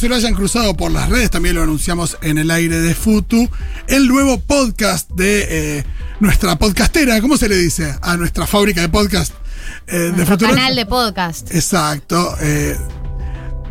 [0.00, 3.50] se lo hayan cruzado por las redes, también lo anunciamos en el aire de Futu,
[3.86, 5.84] el nuevo podcast de eh,
[6.20, 7.94] nuestra podcastera, ¿cómo se le dice?
[8.00, 9.34] A nuestra fábrica de podcast
[9.88, 10.52] eh, de Futuro.
[10.52, 11.54] canal de podcast.
[11.54, 12.34] Exacto.
[12.40, 12.78] eh,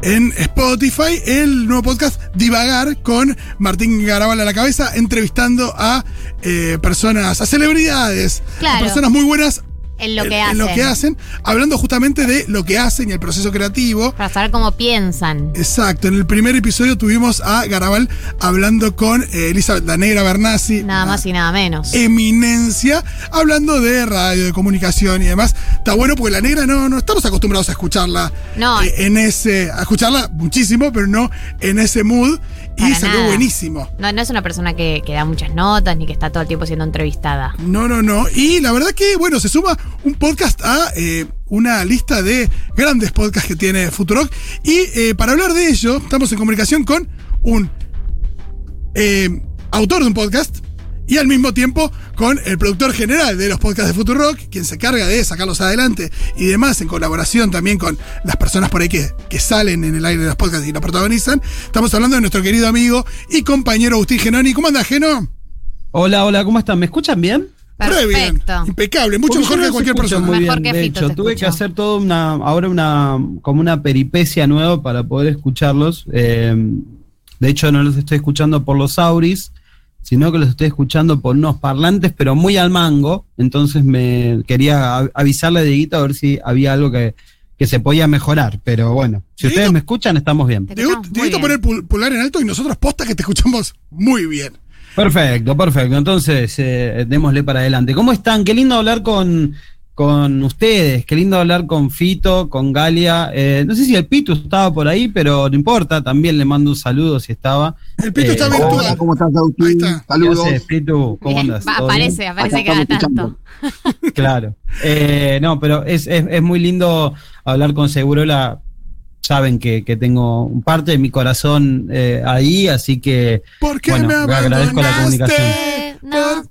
[0.03, 6.05] en Spotify, el nuevo podcast Divagar con Martín Garabal a la cabeza, entrevistando a
[6.43, 9.63] eh, personas, a celebridades, a personas muy buenas
[9.99, 10.75] En lo en- que en lo hacen.
[10.75, 14.11] que hacen, hablando justamente de lo que hacen y el proceso creativo.
[14.13, 15.51] Para saber cómo piensan.
[15.55, 18.09] Exacto, en el primer episodio tuvimos a Garabal
[18.39, 20.83] hablando con eh, Elizabeth La Negra Bernasi.
[20.83, 21.93] Nada más y nada menos.
[21.93, 25.55] Eminencia, hablando de radio, de comunicación y demás.
[25.73, 28.81] Está bueno porque la negra no, no estamos acostumbrados a escucharla No.
[28.81, 29.71] eh, en ese.
[29.71, 31.29] a escucharla muchísimo, pero no
[31.59, 32.39] en ese mood.
[32.79, 33.27] Y salió nada.
[33.27, 33.89] buenísimo.
[33.99, 36.47] No, no es una persona que, que da muchas notas ni que está todo el
[36.47, 37.53] tiempo siendo entrevistada.
[37.59, 38.25] No, no, no.
[38.33, 43.11] Y la verdad que, bueno, se suma un podcast a eh, una lista de grandes
[43.11, 44.31] podcasts que tiene Futurock.
[44.63, 47.07] Y eh, para hablar de ello, estamos en comunicación con
[47.43, 47.69] un
[48.95, 49.29] eh,
[49.71, 50.59] autor de un podcast
[51.09, 54.77] y al mismo tiempo con el productor general de los podcasts de Futurock, quien se
[54.77, 59.09] carga de sacarlos adelante y demás, en colaboración también con las personas por ahí que,
[59.27, 61.41] que salen en el aire de los podcasts y los protagonizan.
[61.65, 64.53] Estamos hablando de nuestro querido amigo y compañero Agustín Genoni.
[64.53, 65.27] ¿Cómo anda, Geno?
[65.91, 66.77] Hola, hola, ¿cómo están?
[66.77, 67.47] ¿Me escuchan bien?
[67.79, 68.39] Re bien.
[68.39, 68.67] Perfecto.
[68.67, 70.25] Impecable, mucho mejor que cualquier persona.
[70.25, 70.73] Muy Mejor bien.
[70.73, 74.83] que de Fito hecho, tuve que hacer toda una, ahora una, como una peripecia nueva
[74.83, 76.05] para poder escucharlos.
[76.11, 76.53] Eh,
[77.39, 79.53] de hecho, no los estoy escuchando por los auris,
[80.01, 83.25] sino que los estoy escuchando por unos parlantes, pero muy al mango.
[83.37, 87.15] Entonces me quería avisarle a Dieguito a ver si había algo que,
[87.57, 88.59] que se podía mejorar.
[88.63, 90.65] Pero bueno, si Dieguito- ustedes me escuchan, estamos bien.
[90.65, 94.53] Dieguito poner pul- pulgar en alto y nosotros posta que te escuchamos muy bien.
[94.95, 95.95] Perfecto, perfecto.
[95.97, 97.93] Entonces, eh, démosle para adelante.
[97.93, 98.43] ¿Cómo están?
[98.43, 99.53] Qué lindo hablar con,
[99.99, 103.31] con ustedes, qué lindo hablar con Fito, con Galia.
[103.33, 106.69] Eh, no sé si el Pitu estaba por ahí, pero no importa, también le mando
[106.71, 107.75] un saludo si estaba.
[108.01, 108.79] El pito Eh, está hola, virtual.
[108.79, 109.67] Hola, ¿cómo estás, Ahí Agustín?
[109.71, 109.99] está.
[109.99, 110.45] ¿Qué Saludos.
[110.47, 111.19] haces, Pitu?
[111.21, 111.65] ¿Cómo Bien, andas?
[111.65, 111.83] ¿Todo bien?
[111.89, 113.37] aparece, aparece cada tanto.
[114.15, 114.55] Claro.
[114.85, 118.61] Eh, no, pero es, es, es muy lindo hablar con Segurola.
[119.19, 124.07] Saben que, que tengo parte de mi corazón eh, ahí, así que ¿Por qué Bueno,
[124.07, 125.41] me agradezco la comunicación.
[126.01, 126.43] No,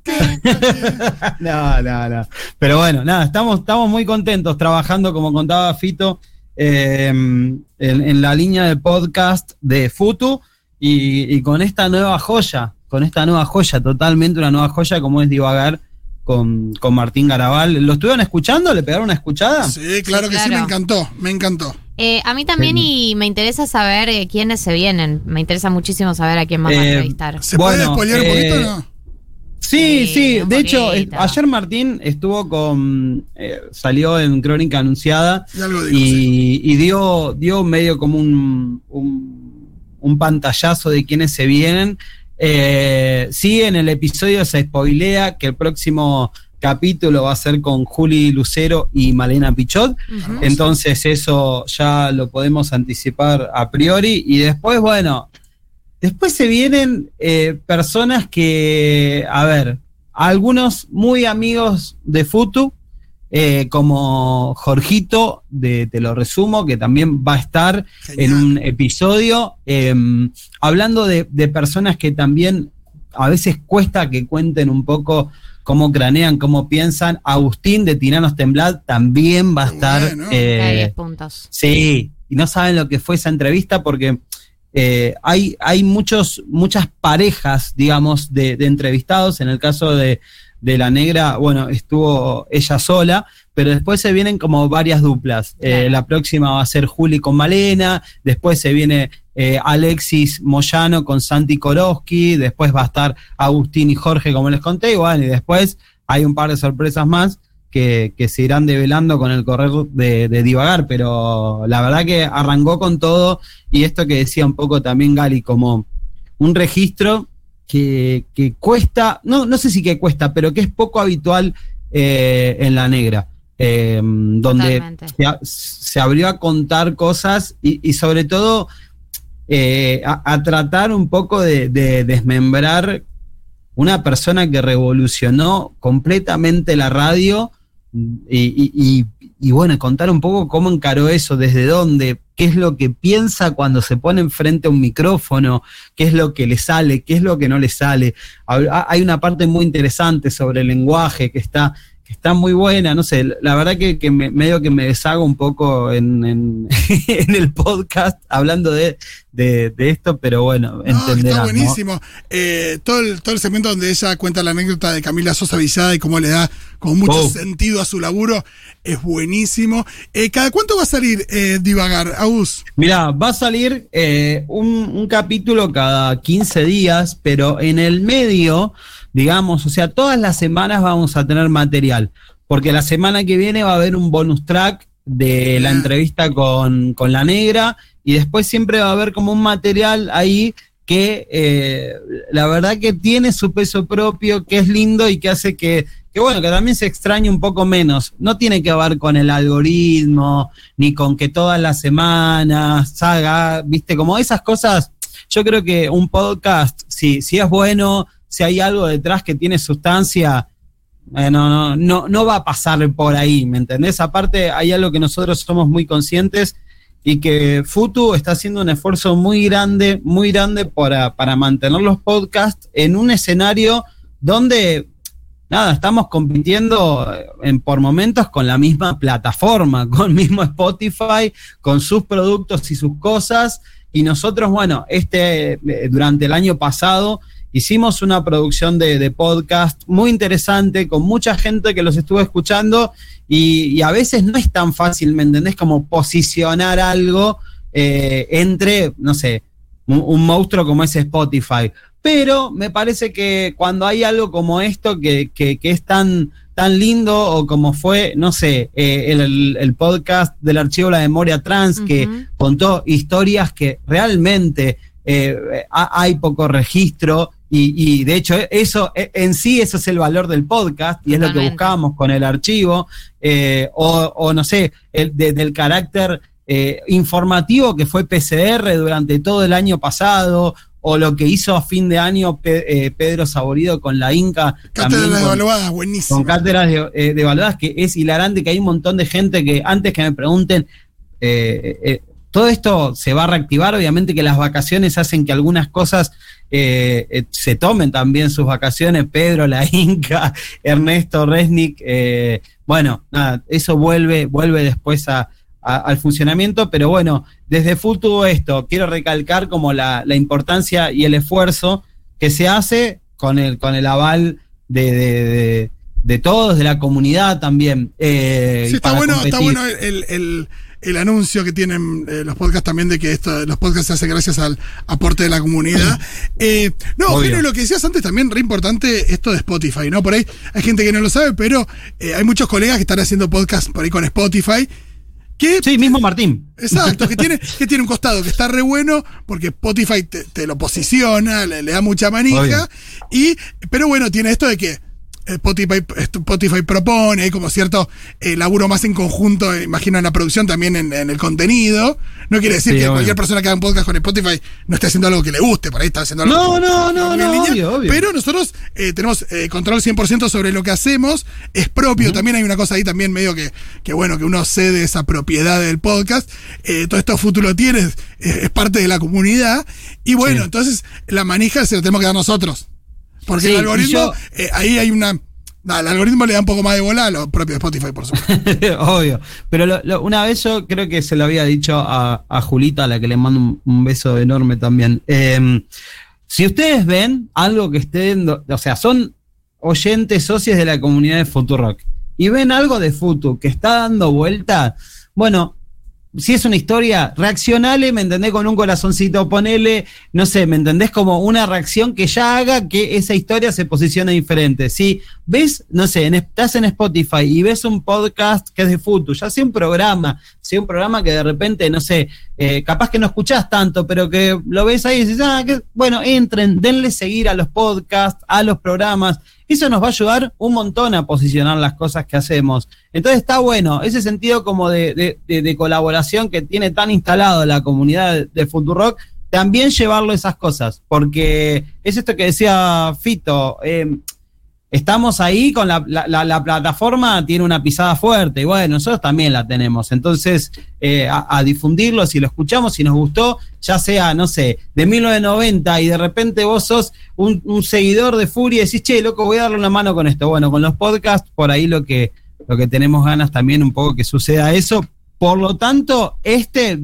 [1.41, 2.29] no, no, no.
[2.59, 6.21] Pero bueno, nada, estamos, estamos muy contentos trabajando, como contaba Fito,
[6.57, 10.41] eh, en, en la línea de podcast de Futu
[10.79, 15.23] y, y con esta nueva joya, con esta nueva joya, totalmente una nueva joya como
[15.23, 15.81] es Divagar
[16.25, 17.75] con, con Martín Garabal.
[17.75, 18.75] ¿Lo estuvieron escuchando?
[18.75, 19.69] ¿Le pegaron una escuchada?
[19.69, 21.75] Sí, claro Sí, que sí, me encantó, me encantó.
[22.01, 25.21] Eh, a mí también y me interesa saber eh, quiénes se vienen.
[25.27, 27.43] Me interesa muchísimo saber a quién vamos a Eh, entrevistar.
[27.43, 28.87] ¿Se puede spoilear un poquito o no?
[29.61, 30.41] Sí, Sí, sí.
[30.47, 31.17] De hecho, poquito.
[31.17, 33.25] eh, ayer Martín estuvo con.
[33.35, 36.61] eh, salió en Crónica Anunciada Y algo dijo, sí.
[36.65, 39.69] y, dio, dio medio como un, un,
[40.01, 41.99] un pantallazo de quiénes se vienen.
[42.39, 47.85] Eh, sí, en el episodio se spoilea que el próximo capítulo va a ser con
[47.85, 49.97] Juli Lucero y Malena Pichot.
[50.41, 54.25] Entonces eso ya lo podemos anticipar a priori.
[54.27, 55.29] Y después, bueno,
[56.01, 59.79] después se vienen eh, personas que, a ver,
[60.13, 62.73] algunos muy amigos de Futu,
[63.31, 67.85] eh, como Jorgito, de Te lo resumo, que también va a estar
[68.17, 69.95] en un episodio, eh,
[70.61, 72.71] hablando de, de personas que también
[73.13, 75.31] a veces cuesta que cuenten un poco
[75.63, 77.21] cómo cranean, cómo piensan.
[77.25, 80.01] Agustín de Tiranos Temblad también va a estar.
[80.17, 80.29] bueno.
[80.33, 81.47] eh, Hay 10 puntos.
[81.51, 84.19] Sí, y no saben lo que fue esa entrevista porque
[84.73, 89.41] eh, hay, hay muchos, muchas parejas, digamos, de, de entrevistados.
[89.41, 90.21] En el caso de,
[90.61, 95.57] de la negra, bueno, estuvo ella sola, pero después se vienen como varias duplas.
[95.61, 101.05] Eh, la próxima va a ser Juli con Malena, después se viene eh, Alexis Moyano
[101.05, 105.25] con Santi Koroski, después va a estar Agustín y Jorge, como les conté, y bueno,
[105.25, 107.39] y después hay un par de sorpresas más
[107.71, 112.25] que, que se irán develando con el correr de, de divagar, pero la verdad que
[112.25, 115.87] arrancó con todo y esto que decía un poco también Gali, como
[116.39, 117.29] un registro
[117.67, 121.55] que, que cuesta, no, no sé si que cuesta, pero que es poco habitual
[121.91, 123.29] eh, en la negra,
[123.59, 124.97] eh, donde
[125.43, 128.69] se, abrió a contar cosas y, y sobre todo
[129.49, 133.05] eh, a, a tratar un poco de, de desmembrar
[133.75, 137.53] una persona que revolucionó completamente la radio
[138.29, 139.05] y,
[139.53, 143.83] bueno, contar un poco cómo encaró eso, desde dónde, qué es lo que piensa cuando
[143.83, 145.63] se pone enfrente a un micrófono,
[145.95, 148.15] qué es lo que le sale, qué es lo que no le sale.
[148.47, 151.75] Hay una parte muy interesante sobre el lenguaje que está,
[152.09, 155.23] que está muy buena, no sé, la verdad que, que me- medio que me deshago
[155.23, 156.69] un poco en, en-
[157.07, 158.97] en el podcast hablando de,
[159.31, 161.27] de, esto, pero bueno, entenderán.
[161.29, 162.01] Está buenísimo.
[162.31, 165.95] Eh, todo, el, todo el segmento donde ella cuenta la anécdota de Camila Sosa Villada
[165.95, 167.29] y cómo le da con mucho oh.
[167.29, 168.43] sentido a su laburo
[168.85, 169.85] es buenísimo.
[170.15, 172.65] Eh, ¿Cada cuánto va a salir eh, Divagar, Agus?
[172.77, 173.87] Mira, va a salir
[174.49, 178.73] un, un capítulo cada 15 días, pero en el medio,
[179.13, 182.11] digamos, o sea, todas las semanas vamos a tener material
[182.49, 186.97] porque la semana que viene va a haber un bonus track de la entrevista con,
[186.99, 190.55] la negra y después siempre va a haber como un material ahí
[190.87, 191.93] que eh,
[192.33, 196.21] la verdad que tiene su peso propio, que es lindo y que hace que, que,
[196.21, 198.15] bueno, que también se extrañe un poco menos.
[198.19, 203.97] No tiene que ver con el algoritmo, ni con que todas las semanas salga, viste,
[203.97, 204.91] como esas cosas.
[205.29, 209.59] Yo creo que un podcast, si, si es bueno, si hay algo detrás que tiene
[209.59, 210.49] sustancia,
[211.17, 213.99] eh, no, no, no, va a pasar por ahí, ¿me entendés?
[214.01, 216.57] Aparte, hay algo que nosotros somos muy conscientes
[217.03, 221.99] y que Futu está haciendo un esfuerzo muy grande, muy grande para, para mantener los
[222.01, 223.85] podcasts en un escenario
[224.21, 224.89] donde,
[225.49, 227.11] nada, estamos compitiendo
[227.43, 231.33] en, por momentos con la misma plataforma, con el mismo Spotify,
[231.63, 233.63] con sus productos y sus cosas.
[233.91, 237.21] Y nosotros, bueno, este, eh, durante el año pasado,
[237.53, 242.93] hicimos una producción de, podcast muy interesante, con mucha gente que los estuvo escuchando
[243.27, 245.57] y, a veces no es tan fácil, ¿me entendés?
[245.57, 247.39] Como posicionar algo
[247.73, 249.43] eh, entre, no sé,
[249.87, 251.73] un, monstruo como ese Spotify.
[252.03, 257.47] Pero me parece que cuando hay algo como esto que, es tan, tan lindo o
[257.47, 263.53] como fue, no sé, eh, el, podcast del archivo La Memoria Trans, que contó historias
[263.53, 269.89] que realmente eh, hay poco registro y, de hecho, eso e, en sí, eso es
[269.89, 272.87] el valor del podcast y es lo que buscábamos con el archivo,
[273.21, 279.55] eh, o, no sé, el, del carácter eh, informativo que fue PCR durante todo el
[279.55, 284.13] año pasado, o lo que hizo a fin de año eh, Pedro Saborido con la
[284.13, 284.55] Inca.
[284.73, 286.19] Cátedras de evaluadas, buenísimo.
[286.19, 289.93] Con cátedras de, evaluadas, que es hilarante, que hay un montón de gente que antes
[289.93, 290.67] que me pregunten,
[292.31, 296.13] todo esto se va a reactivar, obviamente que las vacaciones hacen que algunas cosas
[296.51, 303.43] eh, eh, se tomen también sus vacaciones, Pedro, la Inca, Ernesto, Resnick, eh, bueno, nada,
[303.49, 305.07] eso vuelve, vuelve después
[305.61, 311.83] al funcionamiento, pero bueno, desde Futu esto, quiero recalcar como la, importancia y el esfuerzo
[312.19, 314.39] que se hace con el, con el aval
[314.69, 315.71] de,
[316.23, 317.93] todos, de la comunidad también.
[317.99, 320.49] sí, está bueno, está bueno el el
[320.97, 324.39] anuncio que tienen eh, los podcasts también de que esto, los podcasts se hacen gracias
[324.39, 325.99] al aporte de la comunidad.
[326.41, 330.05] Eh, no, pero lo que decías antes también, re importante, esto de Spotify, ¿no?
[330.05, 331.67] Por ahí hay gente que no lo sabe, pero
[331.99, 334.69] eh, hay muchos colegas que están haciendo podcasts por ahí con Spotify.
[335.37, 336.53] Que, sí, mismo Martín.
[336.59, 340.57] Exacto, que tiene, que tiene un costado que está re bueno porque Spotify te, lo
[340.57, 342.69] posiciona, le, da mucha manija.
[343.11, 343.37] Y,
[343.69, 344.79] pero bueno, tiene esto de que
[345.29, 347.89] Spotify, Spotify propone, hay como cierto
[348.21, 351.99] eh, laburo más en conjunto, eh, imagino en la producción, también en, el contenido.
[352.31, 355.09] No quiere decir que cualquier persona que haga un podcast con Spotify no esté haciendo
[355.09, 356.35] algo que le guste, por ahí está haciendo algo.
[356.35, 361.27] No, no, no, no, obvio, Pero nosotros eh, tenemos control 100% sobre lo que hacemos,
[361.53, 364.83] es propio, también hay una cosa ahí también medio que, que bueno, que uno cede
[364.83, 366.31] esa propiedad del podcast.
[366.89, 369.67] todo esto futuro tienes, es parte de la comunidad.
[370.05, 372.69] Y bueno, entonces la manija se la tenemos que dar nosotros.
[373.29, 375.11] Porque el algoritmo, eh, ahí hay una.
[375.11, 378.07] el algoritmo le da un poco más de bola a lo propio de Spotify, por
[378.07, 378.81] supuesto.
[378.81, 379.21] Obvio.
[379.51, 383.07] Pero una vez yo creo que se lo había dicho a, Julita, a la que
[383.07, 385.03] le mando un, beso enorme también.
[385.07, 385.63] Em,
[386.27, 389.15] si ustedes ven algo que estén, o sea, son
[389.61, 391.83] oyentes, socios de la comunidad de Futurock,
[392.17, 394.75] y ven algo de Futu que está dando vuelta,
[395.15, 395.58] bueno,
[396.19, 398.31] si es una historia, reaccionale, ¿me entendés?
[398.31, 400.91] Con un corazoncito, ponele, no sé, ¿me entendés?
[400.91, 404.71] Como una reacción que ya haga que esa historia se posicione diferente.
[404.71, 409.15] Si ves, no sé, estás en Spotify y ves un podcast que es de Futu,
[409.15, 412.99] ya sea un programa, sea un programa que de repente, no sé, eh, capaz que
[412.99, 416.91] no escuchás tanto, pero que lo ves ahí y dices, ah, que, bueno, entren, denle
[416.91, 421.07] seguir a los podcasts, a los programas eso nos va a ayudar un montón a
[421.07, 422.69] posicionar las cosas que hacemos.
[422.93, 425.19] Entonces está bueno, ese sentido como de,
[425.57, 428.99] colaboración que tiene tan instalado la comunidad de Futurock,
[429.31, 433.59] también llevarlo esas cosas, porque es esto que decía Fito.
[433.63, 433.99] Eh,
[434.71, 439.47] estamos ahí con la, la, plataforma, tiene una pisada fuerte, y bueno, nosotros también la
[439.47, 439.93] tenemos.
[439.93, 444.87] Entonces, eh, a, difundirlo, si lo escuchamos, si nos gustó, ya sea, no sé, de
[444.87, 449.39] 1990 y de repente vos sos un, seguidor de Furia y decís, che, loco, voy
[449.39, 450.29] a darle una mano con esto.
[450.29, 452.13] Bueno, con los podcasts, por ahí lo que,
[452.47, 454.85] lo que tenemos ganas también un poco que suceda eso.
[455.19, 456.79] Por lo tanto, este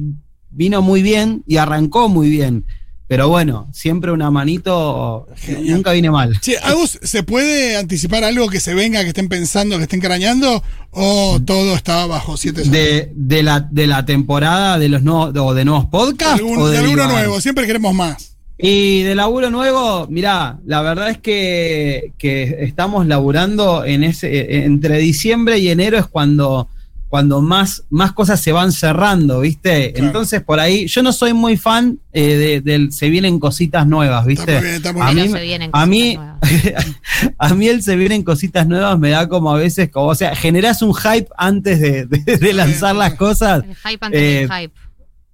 [0.49, 2.65] vino muy bien y arrancó muy bien.
[3.07, 5.75] Pero bueno, siempre una manito Genial.
[5.75, 6.39] nunca viene mal.
[6.41, 10.63] Che, Agus, ¿se puede anticipar algo que se venga, que estén pensando, que estén crañando?
[10.89, 12.63] ¿O todo está bajo siete?
[12.63, 16.39] De, de la, de la temporada de los nuevos, o de nuevos podcasts.
[16.39, 18.31] Algún- o de de alguno nuevo, siempre queremos más.
[18.57, 24.97] Y de laburo nuevo, mirá, la verdad es que, que estamos laburando en ese, entre
[24.97, 26.69] diciembre y enero es cuando,
[27.15, 29.93] cuando más, más cosas se van cerrando, ¿viste?
[29.93, 30.07] Claro.
[30.07, 34.27] Entonces por ahí, yo no soy muy fan eh, de, del se vienen cositas nuevas,
[34.27, 34.53] Está ¿viste?
[34.59, 35.31] muy bien, está muy A bien.
[35.31, 36.19] mí, a mí,
[37.37, 40.35] a mí el se vienen cositas nuevas me da como a veces, como, o sea,
[40.35, 43.63] generas un hype antes de, de- de lanzar las cosas.
[43.63, 44.73] El hype antes Eh, del hype.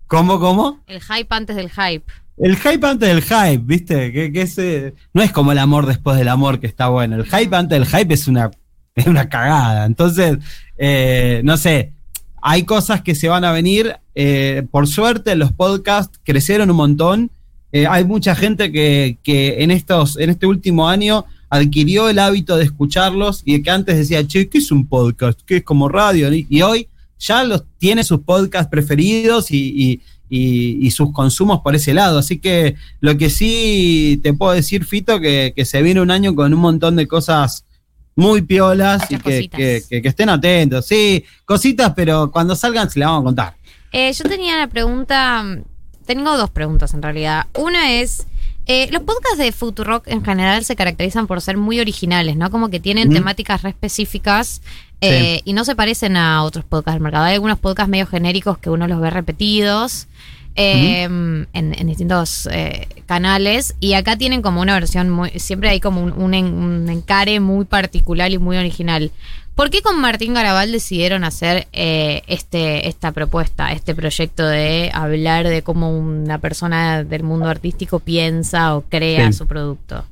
[0.05, 0.83] ¿Cómo, cómo?
[0.85, 2.03] El hype antes del hype.
[2.37, 4.11] El hype antes del hype, ¿viste?
[4.11, 7.15] Que, que ese, no es como el amor después del amor que está bueno.
[7.15, 8.51] El hype antes del hype es una,
[8.95, 9.85] es una cagada.
[9.85, 10.37] Entonces,
[10.77, 11.93] eh, no sé,
[12.41, 13.95] hay cosas que se van a venir.
[14.13, 17.31] eh, por suerte, los podcasts crecieron un montón.
[17.71, 22.57] Eh, hay mucha gente que, que en, estos, en este último año adquirió el hábito
[22.57, 25.39] de escucharlos y que antes decía, che, ¿qué es un podcast?
[25.45, 26.29] ¿Qué es como radio?
[26.33, 31.75] Y, hoy ya los tiene sus podcasts preferidos y, y- y- y sus consumos por
[31.75, 32.17] ese lado.
[32.19, 36.33] Así que lo que sí te puedo decir, Fito, que, que se viene un año
[36.35, 37.65] con un montón de cosas
[38.15, 40.85] muy piolas y que, que- que- que estén atentos.
[40.85, 43.55] Sí, cositas, pero cuando salgan se las vamos a contar.
[43.91, 45.43] Eh, yo tenía la pregunta.
[46.05, 47.45] Tengo dos preguntas en realidad.
[47.57, 48.25] Una es.
[48.67, 52.49] eh, los podcasts de Futurock en general se caracterizan por ser muy originales, ¿no?
[52.51, 54.61] Como que tienen temáticas re específicas
[55.01, 57.25] eh, y no se parecen a otros podcasts del mercado.
[57.25, 60.07] Hay algunos podcasts medio genéricos que uno los ve repetidos
[60.55, 65.29] eh, en, en distintos eh, canales y acá tienen como una versión muy.
[65.31, 69.11] Siempre hay como un, un un encare muy particular y muy original.
[69.55, 75.47] ¿Por qué con Martín Garabal decidieron hacer eh, este, esta propuesta, este proyecto de hablar
[75.47, 80.05] de cómo una persona del mundo artístico piensa o crea su producto?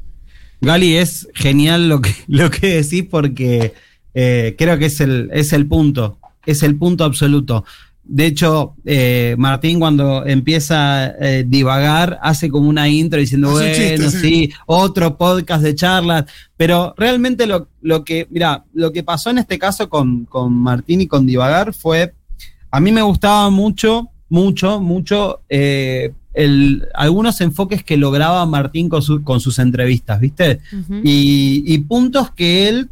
[0.62, 3.74] Gali, es genial lo que, lo que decís porque
[4.14, 7.64] eh, creo que es el, es el punto, es el punto absoluto.
[8.12, 13.72] De hecho, eh, Martín cuando empieza a eh, divagar hace como una intro diciendo, bueno,
[13.72, 14.18] chiste, sí.
[14.20, 14.52] sí.
[14.66, 16.26] otro podcast de charlas,
[16.58, 21.02] pero realmente lo, lo que, mira, lo que pasó en este caso con, con Martín
[21.02, 22.16] y con divagar fue,
[22.72, 29.04] a mí me gustaba mucho, mucho, mucho eh, el, algunos enfoques que lograba Martín con,
[29.04, 30.62] su- con sus entrevistas, ¿viste?
[31.04, 32.90] Y, y puntos que él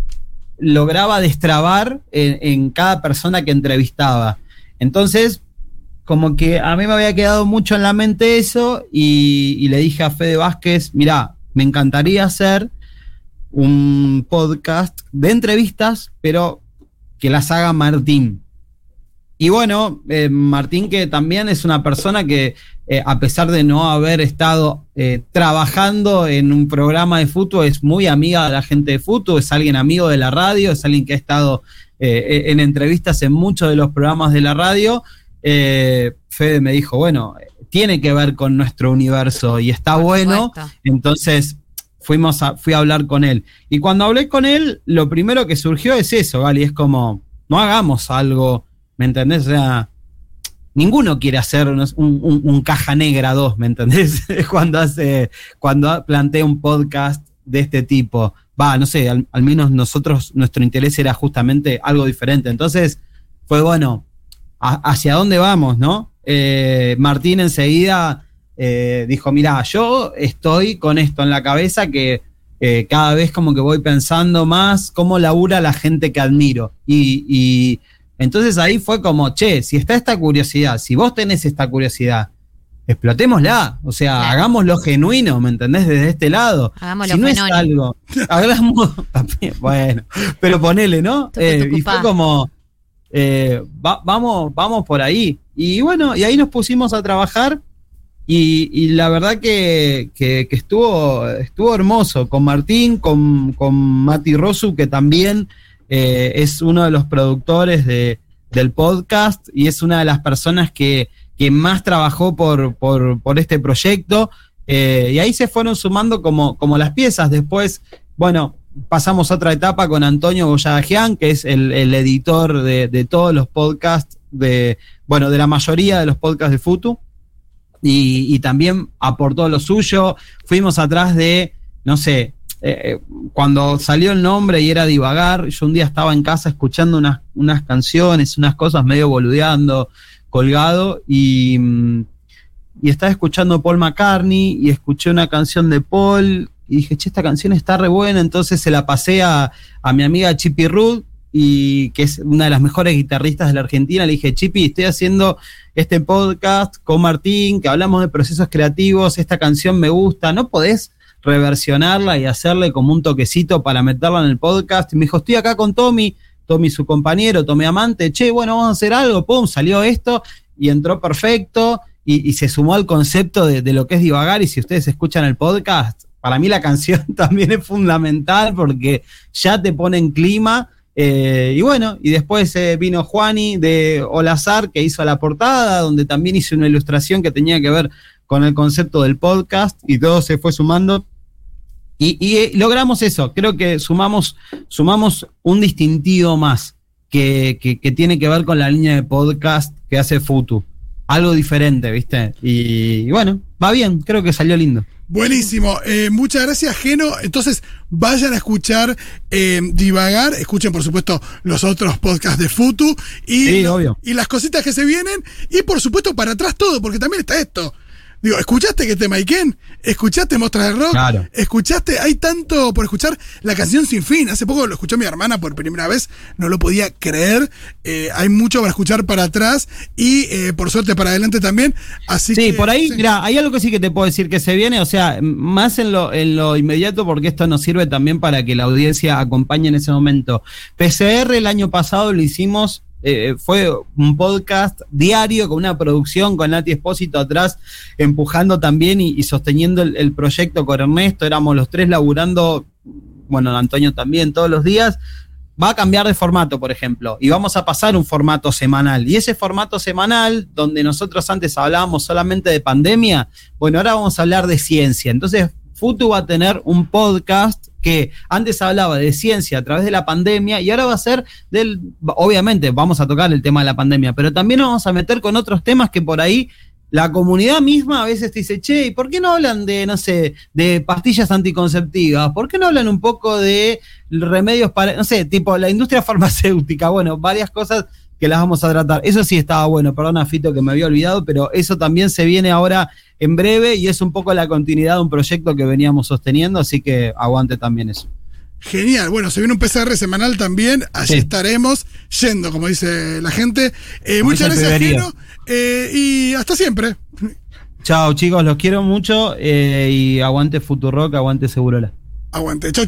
[0.59, 4.37] lograba destrabar en, en cada persona que entrevistaba.
[4.79, 5.41] Entonces,
[6.05, 10.03] como que a mí me había quedado mucho en la mente eso y, le dije
[10.03, 12.69] a Fede Vázquez, mira, me encantaría hacer
[13.51, 16.61] un podcast de entrevistas, pero
[17.19, 18.41] que las haga Martín.
[19.37, 22.55] Y bueno, eh, Martín que también es una persona que
[22.87, 27.83] eh, a pesar de no haber estado eh, trabajando en un programa de fútbol, es
[27.83, 31.05] muy amiga de la gente de fútbol, es alguien amigo de la radio, es alguien
[31.05, 31.63] que ha estado
[31.99, 35.03] eh, en entrevistas en muchos de los programas de la radio.
[35.43, 37.35] Eh, Fede me dijo, bueno,
[37.69, 40.51] tiene que ver con nuestro universo y está bueno.
[40.83, 41.57] Entonces
[42.01, 43.43] fuimos a, fui a hablar con él.
[43.69, 47.59] Y cuando hablé con él, lo primero que surgió es eso, Gali, es como, no
[47.59, 48.65] hagamos algo,
[48.97, 49.45] ¿me entendés?
[49.47, 49.89] O sea,
[50.73, 54.23] ninguno quiere hacer un, un- un caja negra 2, ¿me entendés?
[54.49, 58.33] cuando hace, cuando plantea un podcast de este tipo.
[58.59, 62.49] Va, no sé, al, menos nosotros, nuestro interés era justamente algo diferente.
[62.49, 62.99] Entonces,
[63.45, 64.05] fue bueno,
[64.59, 66.11] hacia dónde vamos, ¿no?
[66.23, 68.25] Eh, Martín enseguida
[68.57, 72.23] eh, dijo, mira, yo estoy con esto en la cabeza que
[72.59, 76.73] eh, cada vez como que voy pensando más cómo labura la gente que admiro.
[76.87, 77.79] Y, y
[78.17, 82.29] entonces ahí fue como, che, si está esta curiosidad, si vos tenés esta curiosidad,
[82.87, 84.31] explotémosla, o sea, Claro.
[84.31, 85.87] hagámoslo genuino, ¿me entendés?
[85.87, 86.73] Desde este lado.
[86.79, 87.97] Hagámoslo si no es algo,
[88.29, 88.91] hagamos,
[89.59, 90.03] bueno,
[90.39, 91.31] pero ponele, ¿no?
[91.35, 92.49] Eh, y fue como,
[93.11, 95.37] eh, va- vamos, vamos por ahí.
[95.55, 97.59] Y bueno, y ahí nos pusimos a trabajar
[98.25, 104.35] y, y la verdad que, que- que estuvo, estuvo hermoso con Martín, con, con Mati
[104.35, 105.47] Rosu, que también
[105.89, 108.19] eh, es uno de los productores de-
[108.51, 113.59] del podcast y es una de las personas que, que más trabajó por, por, este
[113.59, 114.29] proyecto.
[114.65, 117.29] Eh, y ahí se fueron sumando como, como las piezas.
[117.29, 117.81] Después,
[118.15, 118.55] bueno,
[118.89, 124.17] pasamos a otra etapa con Antonio Boyadajian, que es el, editor de, todos los podcasts,
[124.31, 126.99] de, bueno, de la mayoría de los podcasts de Futu.
[127.81, 130.15] Y, también aportó lo suyo.
[130.45, 131.53] Fuimos atrás de,
[131.83, 132.99] no sé, eh,
[133.33, 137.21] cuando salió el nombre y era divagar, yo un día estaba en casa escuchando unas,
[137.35, 139.89] unas canciones, unas cosas medio boludeando,
[140.37, 142.05] colgado y, mm,
[142.83, 147.23] y estaba escuchando Paul McCartney y escuché una canción de Paul y dije, che, esta
[147.23, 149.51] canción está re buena, entonces se la pasé a,
[149.81, 153.61] a mi amiga Chippy Ruth y que es una de las mejores guitarristas de la
[153.61, 155.39] Argentina, le dije, Chippy, estoy haciendo
[155.73, 160.91] este podcast con Martín, que hablamos de procesos creativos, esta canción me gusta, ¿no podés
[161.23, 164.93] reversionarla y hacerle como un toquecito para meterla en el podcast?
[164.93, 166.15] Y me dijo, estoy acá con Tommy,
[166.47, 170.23] Tommy su compañero, Tommy amante, che, bueno, vamos a hacer algo, pum, salió esto
[170.57, 174.47] y entró perfecto y, se sumó al concepto de, de, lo que es divagar y
[174.47, 179.73] si ustedes escuchan el podcast, para mí la canción también es fundamental porque ya te
[179.73, 180.69] pone en clima.
[180.95, 186.05] Eh, y bueno, y después eh, vino Juani de Olazar que hizo la portada, donde
[186.05, 187.91] también hizo una ilustración que tenía que ver
[188.25, 191.05] con el concepto del podcast y todo se fue sumando.
[191.97, 194.35] Y, y eh, logramos eso, creo que sumamos,
[194.67, 196.75] sumamos un distintivo más
[197.09, 200.63] que, que, que, tiene que ver con la línea de podcast que hace Futu.
[201.07, 202.35] Algo diferente, ¿viste?
[202.41, 204.85] Y, y bueno, va bien, creo que salió lindo.
[205.09, 205.79] Buenísimo.
[205.85, 207.05] Eh, muchas gracias, Geno.
[207.21, 208.95] Entonces, vayan a escuchar
[209.31, 210.33] eh, Divagar.
[210.33, 212.93] Escuchen, por supuesto, los otros podcasts de Futu.
[213.25, 213.97] Y, sí, obvio.
[214.03, 215.23] y las cositas que se vienen.
[215.49, 217.73] Y, por supuesto, para atrás todo, porque también está esto.
[218.21, 219.57] Digo, ¿escuchaste que te Maiken?
[219.83, 220.91] ¿Escuchaste Mostras de Rock?
[220.91, 221.27] Claro.
[221.33, 221.99] ¿Escuchaste?
[221.99, 224.29] Hay tanto por escuchar la canción Sin Fin.
[224.29, 226.09] Hace poco lo escuchó mi hermana por primera vez.
[226.35, 227.49] No lo podía creer.
[227.83, 231.75] Eh, hay mucho para escuchar para atrás y eh, por suerte para adelante también.
[232.07, 232.95] Así sí, que, por ahí, sí.
[232.95, 235.77] mira, hay algo que sí que te puedo decir que se viene, o sea, más
[235.77, 239.69] en lo, en lo inmediato, porque esto nos sirve también para que la audiencia acompañe
[239.69, 240.43] en ese momento.
[240.75, 246.51] PCR el año pasado lo hicimos eh, fue un podcast diario con una producción con
[246.51, 247.59] Nati Espósito atrás,
[247.97, 251.25] empujando también y, sosteniendo el, el, proyecto con Ernesto.
[251.25, 252.65] Éramos los tres laburando,
[253.29, 254.97] bueno, Antonio también todos los días.
[255.61, 259.07] Va a cambiar de formato, por ejemplo, y vamos a pasar un formato semanal.
[259.07, 264.21] Y ese formato semanal, donde nosotros antes hablábamos solamente de pandemia, bueno, ahora vamos a
[264.21, 265.09] hablar de ciencia.
[265.09, 269.91] Entonces, Futu va a tener un podcast que antes hablaba de ciencia a través de
[269.91, 273.65] la pandemia y ahora va a ser del, obviamente vamos a tocar el tema de
[273.65, 276.49] la pandemia, pero también nos vamos a meter con otros temas que por ahí
[276.89, 280.35] la comunidad misma a veces dice, che, ¿y por qué no hablan de, no sé,
[280.53, 282.31] de pastillas anticonceptivas?
[282.31, 286.89] ¿Por qué no hablan un poco de remedios para, no sé, tipo la industria farmacéutica?
[286.89, 287.85] Bueno, varias cosas
[288.19, 289.01] que las vamos a tratar.
[289.03, 292.51] Eso sí estaba bueno, perdona Fito que me había olvidado, pero eso también se viene
[292.51, 296.59] ahora en breve y es un poco la continuidad de un proyecto que veníamos sosteniendo,
[296.59, 298.07] así que aguante también eso.
[298.59, 301.19] Genial, bueno, se viene un PCR semanal también, allí sí.
[301.19, 301.85] estaremos
[302.19, 303.71] yendo, como dice la gente.
[304.03, 305.13] Eh, muchas gracias, Gino,
[305.45, 306.95] eh, y hasta siempre.
[307.83, 311.93] Chao chicos, los quiero mucho eh, y aguante Futurock, aguante Segurola.
[312.31, 312.75] Aguante, chao.